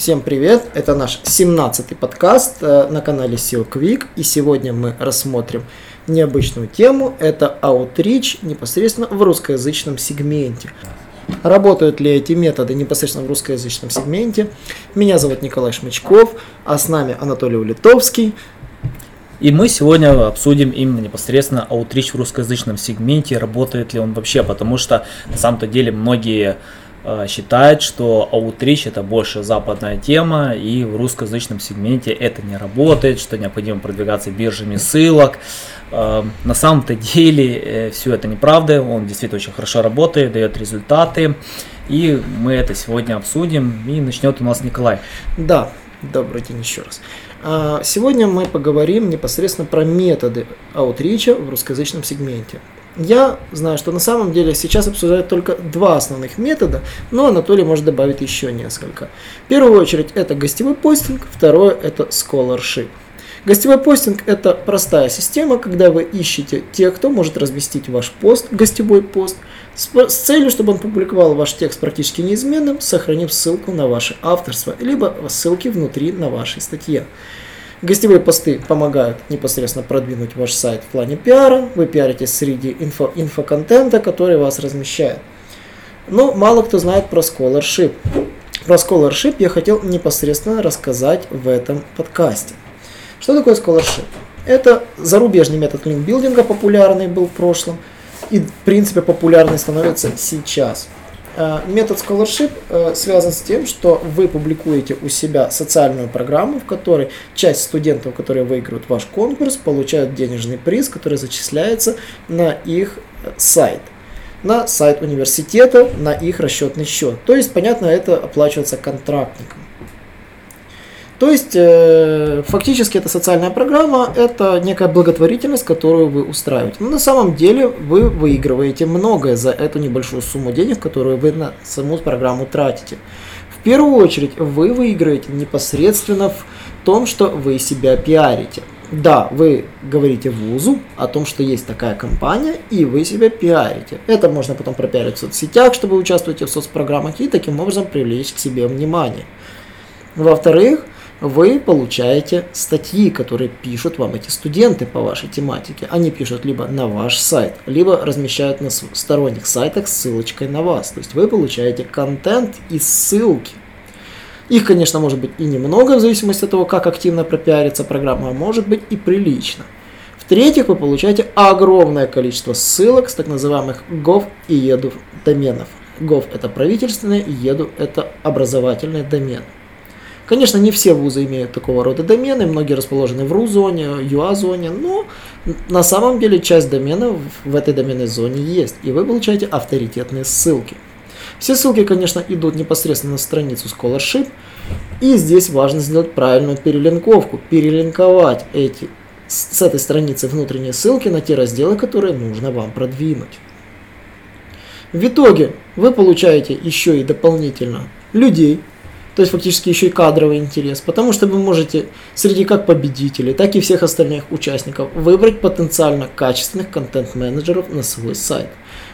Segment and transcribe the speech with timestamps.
[0.00, 0.62] Всем привет!
[0.72, 5.64] Это наш 17-й подкаст э, на канале SEO Quick, и сегодня мы рассмотрим
[6.06, 7.14] необычную тему.
[7.18, 10.72] Это Outreach непосредственно в русскоязычном сегменте.
[11.42, 14.48] Работают ли эти методы непосредственно в русскоязычном сегменте?
[14.94, 16.32] Меня зовут Николай Шмычков,
[16.64, 18.34] а с нами Анатолий Улитовский.
[19.40, 24.78] И мы сегодня обсудим именно непосредственно Outreach в русскоязычном сегменте, работает ли он вообще, потому
[24.78, 26.56] что на самом-то деле многие
[27.26, 33.38] считает, что Outreach это больше западная тема и в русскоязычном сегменте это не работает, что
[33.38, 35.38] необходимо продвигаться биржами ссылок.
[35.90, 41.34] Э, на самом-то деле э, все это неправда, он действительно очень хорошо работает, дает результаты.
[41.88, 43.82] И мы это сегодня обсудим.
[43.88, 45.00] И начнет у нас Николай.
[45.36, 47.00] Да, добрый день еще раз.
[47.42, 52.60] А, сегодня мы поговорим непосредственно про методы аутрича в русскоязычном сегменте.
[52.96, 57.84] Я знаю, что на самом деле сейчас обсуждают только два основных метода, но Анатолий может
[57.84, 59.08] добавить еще несколько.
[59.46, 62.88] В первую очередь это гостевой постинг, второе это scholarship.
[63.46, 69.02] Гостевой постинг– это простая система, когда вы ищете тех, кто может разместить ваш пост, гостевой
[69.02, 69.36] пост,
[69.74, 74.76] с, с целью, чтобы он публиковал ваш текст практически неизменным, сохранив ссылку на ваше авторство,
[74.78, 77.06] либо ссылки внутри на вашей статье.
[77.82, 81.66] Гостевые посты помогают непосредственно продвинуть ваш сайт в плане пиара.
[81.74, 85.18] Вы пиаритесь среди инфо, инфоконтента, который вас размещает.
[86.06, 87.94] Но мало кто знает про Scholarship.
[88.66, 92.52] Про Scholarship я хотел непосредственно рассказать в этом подкасте.
[93.18, 94.04] Что такое Scholarship?
[94.44, 97.78] Это зарубежный метод линкбилдинга, популярный был в прошлом
[98.28, 100.88] и в принципе популярный становится сейчас.
[101.36, 106.64] Э, метод scholarship э, связан с тем, что вы публикуете у себя социальную программу, в
[106.64, 111.96] которой часть студентов, которые выиграют ваш конкурс, получают денежный приз, который зачисляется
[112.28, 113.80] на их э, сайт
[114.42, 117.22] на сайт университета, на их расчетный счет.
[117.26, 119.59] То есть, понятно, это оплачивается контрактникам.
[121.20, 126.78] То есть, э, фактически эта социальная программа– это некая благотворительность, которую вы устраиваете.
[126.80, 131.52] Но на самом деле вы выигрываете многое за эту небольшую сумму денег, которую вы на
[131.62, 132.96] саму программу тратите.
[133.50, 136.42] В первую очередь, вы выиграете непосредственно в
[136.86, 138.62] том, что вы себя пиарите.
[138.90, 143.98] Да, вы говорите вузу о том, что есть такая компания, и вы себя пиарите.
[144.06, 148.32] Это можно потом пропиарить в соцсетях, чтобы вы участвуете в соцпрограммах, и таким образом привлечь
[148.32, 149.26] к себе внимание.
[150.16, 150.86] Во-вторых,
[151.20, 155.86] вы получаете статьи, которые пишут вам эти студенты по вашей тематике.
[155.90, 160.92] Они пишут либо на ваш сайт, либо размещают на сторонних сайтах с ссылочкой на вас.
[160.92, 163.52] То есть вы получаете контент и ссылки.
[164.48, 168.32] Их, конечно, может быть и немного, в зависимости от того, как активно пропиарится программа, а
[168.32, 169.64] может быть и прилично.
[170.18, 174.92] В-третьих, вы получаете огромное количество ссылок с так называемых gov и edu
[175.24, 175.68] доменов.
[176.00, 179.44] gov это правительственные, edu это образовательные домены.
[180.30, 185.04] Конечно, не все вузы имеют такого рода домены, многие расположены в РУ-зоне, ЮА-зоне, но
[185.68, 190.76] на самом деле часть доменов в этой доменной зоне есть, и вы получаете авторитетные ссылки.
[191.40, 194.28] Все ссылки, конечно, идут непосредственно на страницу Scholarship,
[195.00, 198.88] и здесь важно сделать правильную перелинковку, перелинковать эти
[199.26, 203.40] с этой страницы внутренние ссылки на те разделы, которые нужно вам продвинуть.
[204.92, 208.60] В итоге вы получаете еще и дополнительно людей,
[209.16, 213.54] то есть фактически еще и кадровый интерес, потому что вы можете среди как победителей, так
[213.56, 218.48] и всех остальных участников выбрать потенциально качественных контент-менеджеров на свой сайт.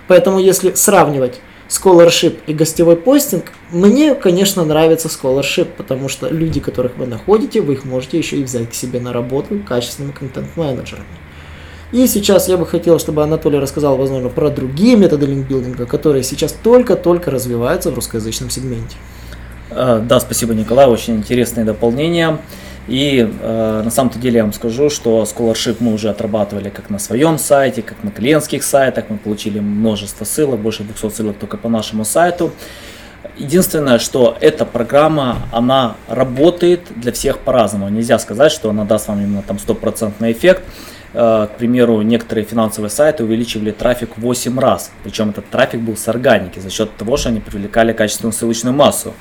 [0.08, 6.96] Поэтому если сравнивать Scholarship и гостевой постинг, мне, конечно, нравится Scholarship, потому что люди, которых
[6.96, 11.06] вы находите, вы их можете еще и взять к себе на работу качественными контент-менеджерами.
[11.92, 16.52] И сейчас я бы хотел, чтобы Анатолий рассказал, возможно, про другие методы линкбилдинга, которые сейчас
[16.52, 18.96] только-только развиваются в русскоязычном сегменте.
[19.76, 22.38] Э, да, спасибо, Николай, очень интересное дополнение.
[22.88, 26.98] И э, на самом-то деле я вам скажу, что Scholarship мы уже отрабатывали как на
[26.98, 29.06] своем сайте, как на клиентских сайтах.
[29.08, 32.52] Мы получили множество ссылок, больше 200 ссылок только по нашему сайту.
[33.36, 37.88] Единственное, что эта программа, она работает для всех по-разному.
[37.88, 40.62] Нельзя сказать, что она даст вам именно там стопроцентный эффект.
[40.64, 44.90] Э, к примеру, некоторые финансовые сайты увеличивали трафик в 8 раз.
[45.02, 49.14] Причем этот трафик был с органики за счет того, что они привлекали качественную ссылочную массу.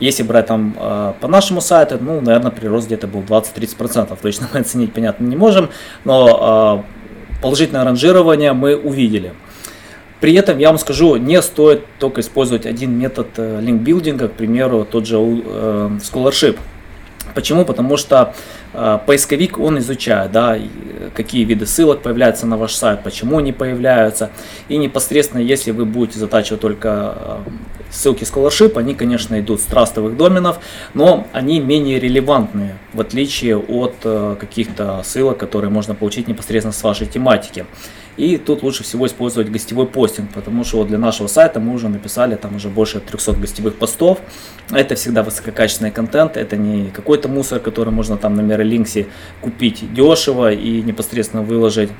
[0.00, 4.18] Если брать там э, по нашему сайту, ну, наверное, прирост где-то был 20-30%.
[4.20, 5.68] Точно мы оценить, понятно, не можем,
[6.04, 9.34] но э, положительное ранжирование мы увидели.
[10.20, 14.86] При этом я вам скажу, не стоит только использовать один метод э, линкбилдинга, к примеру,
[14.90, 16.58] тот же э, Scholarship.
[17.34, 17.64] Почему?
[17.64, 18.34] Потому что
[18.72, 20.58] э, поисковик он изучает, да,
[21.14, 24.30] какие виды ссылок появляются на ваш сайт, почему они появляются.
[24.68, 27.38] И непосредственно, если вы будете затачивать только э,
[27.90, 30.58] ссылки Scholarship, они, конечно, идут с трастовых доменов,
[30.94, 36.82] но они менее релевантные, в отличие от э, каких-то ссылок, которые можно получить непосредственно с
[36.82, 37.66] вашей тематики.
[38.16, 42.36] И тут лучше всего использовать гостевой постинг, потому что для нашего сайта мы уже написали
[42.36, 44.20] там уже больше 300 гостевых постов.
[44.70, 49.06] Это всегда высококачественный контент, это не какой-то мусор, который можно там на Мерлинксе
[49.40, 51.90] купить дешево и непосредственно выложить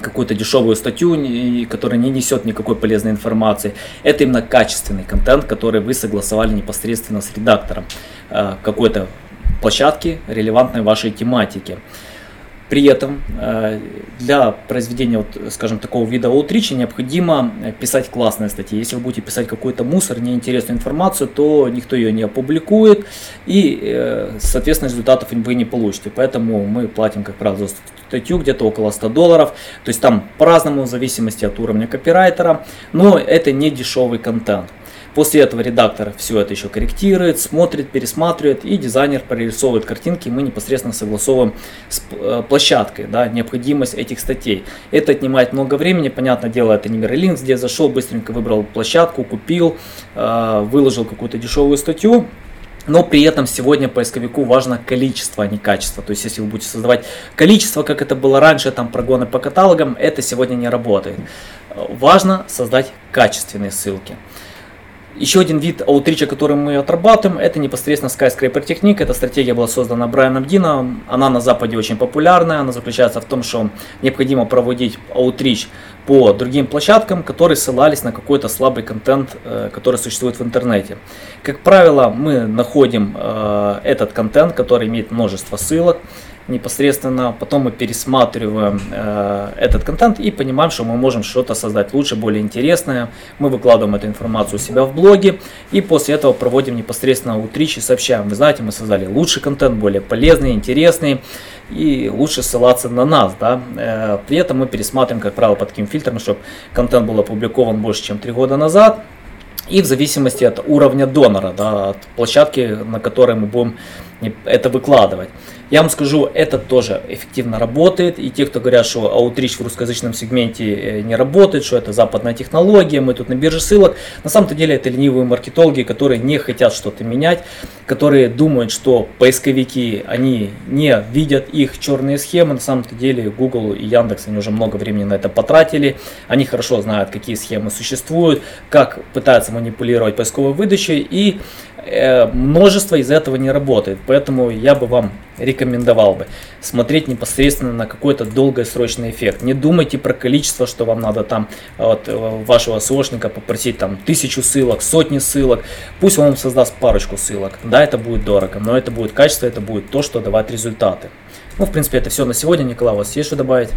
[0.00, 1.16] какую-то дешевую статью,
[1.68, 3.74] которая не несет никакой полезной информации.
[4.02, 7.84] Это именно качественный контент, который вы согласовали непосредственно с редактором
[8.30, 9.08] э, какой-то
[9.60, 11.78] площадки, релевантной вашей тематике.
[12.70, 13.80] При этом э,
[14.20, 18.78] для произведения, вот, скажем, такого вида аутрича необходимо писать классные статьи.
[18.78, 23.06] Если вы будете писать какой-то мусор, неинтересную информацию, то никто ее не опубликует
[23.46, 26.12] и, э, соответственно, результатов вы не получите.
[26.14, 27.74] Поэтому мы платим, как правило, за
[28.08, 29.50] статью где-то около 100 долларов.
[29.84, 34.66] То есть там по-разному, в зависимости от уровня копирайтера, но это не дешевый контент.
[35.14, 40.94] После этого редактор все это еще корректирует, смотрит, пересматривает, и дизайнер прорисовывает картинки, мы непосредственно
[40.94, 41.54] согласовываем
[41.88, 44.64] с э, площадкой да, необходимость этих статей.
[44.92, 49.76] Это отнимает много времени, понятное дело, это не Mirrorlinks, где зашел, быстренько выбрал площадку, купил,
[50.14, 52.28] э, выложил какую-то дешевую статью,
[52.86, 56.02] но при этом сегодня поисковику важно количество, а не качество.
[56.02, 57.04] То есть, если вы будете создавать
[57.36, 61.16] количество, как это было раньше, там прогоны по каталогам, это сегодня не работает.
[61.74, 64.16] Важно создать качественные ссылки.
[65.20, 69.04] Еще один вид аутрича, который мы отрабатываем, это непосредственно Skyscraper техника.
[69.04, 71.02] Эта стратегия была создана Брайаном Дином.
[71.08, 72.60] Она на Западе очень популярная.
[72.60, 73.68] Она заключается в том, что
[74.00, 75.68] необходимо проводить аутрич
[76.06, 80.96] по другим площадкам, которые ссылались на какой-то слабый контент, э, который существует в интернете.
[81.42, 85.98] Как правило, мы находим э, этот контент, который имеет множество ссылок
[86.50, 92.16] непосредственно, потом мы пересматриваем э, этот контент и понимаем, что мы можем что-то создать лучше,
[92.16, 93.10] более интересное.
[93.38, 95.38] Мы выкладываем эту информацию у себя в блоге
[95.72, 98.28] и после этого проводим непосредственно утрич и сообщаем.
[98.28, 101.20] Вы знаете, мы создали лучший контент, более полезный, интересный
[101.70, 103.34] и лучше ссылаться на нас.
[103.38, 103.60] Да?
[103.76, 106.40] Э, при этом мы пересматриваем, как правило, по таким фильтрам, чтобы
[106.72, 109.00] контент был опубликован больше, чем три года назад.
[109.68, 113.78] И в зависимости от уровня донора, да, от площадки, на которой мы будем
[114.44, 115.28] это выкладывать.
[115.70, 118.18] Я вам скажу, это тоже эффективно работает.
[118.18, 122.34] И те, кто говорят, что аутрич в русскоязычном сегменте э, не работает, что это западная
[122.34, 123.96] технология, мы тут на бирже ссылок.
[124.24, 127.44] На самом деле это ленивые маркетологи, которые не хотят что-то менять,
[127.86, 132.54] которые думают, что поисковики, они не видят их черные схемы.
[132.54, 135.96] На самом деле Google и Яндекс, они уже много времени на это потратили.
[136.26, 141.06] Они хорошо знают, какие схемы существуют, как пытаются манипулировать поисковой выдачей.
[141.08, 141.40] И
[142.32, 143.98] множество из этого не работает.
[144.06, 146.26] Поэтому я бы вам рекомендовал бы
[146.60, 149.42] смотреть непосредственно на какой-то долгосрочный эффект.
[149.42, 151.48] Не думайте про количество, что вам надо там
[151.78, 155.64] от э, вашего SEOшника попросить там тысячу ссылок, сотни ссылок.
[156.00, 157.58] Пусть он вам создаст парочку ссылок.
[157.64, 161.08] Да, это будет дорого, но это будет качество, это будет то, что давать результаты.
[161.58, 162.64] Ну, в принципе, это все на сегодня.
[162.64, 163.70] Николай, у вас есть что добавить?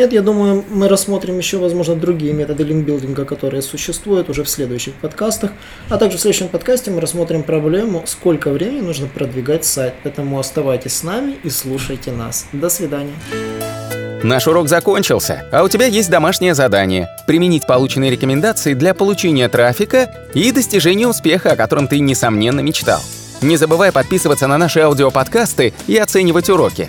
[0.00, 4.94] Нет, я думаю, мы рассмотрим еще, возможно, другие методы линкбилдинга, которые существуют уже в следующих
[4.94, 5.50] подкастах.
[5.90, 9.92] А также в следующем подкасте мы рассмотрим проблему, сколько времени нужно продвигать сайт.
[10.02, 12.46] Поэтому оставайтесь с нами и слушайте нас.
[12.54, 13.12] До свидания.
[14.22, 20.10] Наш урок закончился, а у тебя есть домашнее задание– применить полученные рекомендации для получения трафика
[20.32, 23.02] и достижения успеха, о котором ты, несомненно, мечтал.
[23.42, 26.88] Не забывай подписываться на наши аудиоподкасты и оценивать уроки.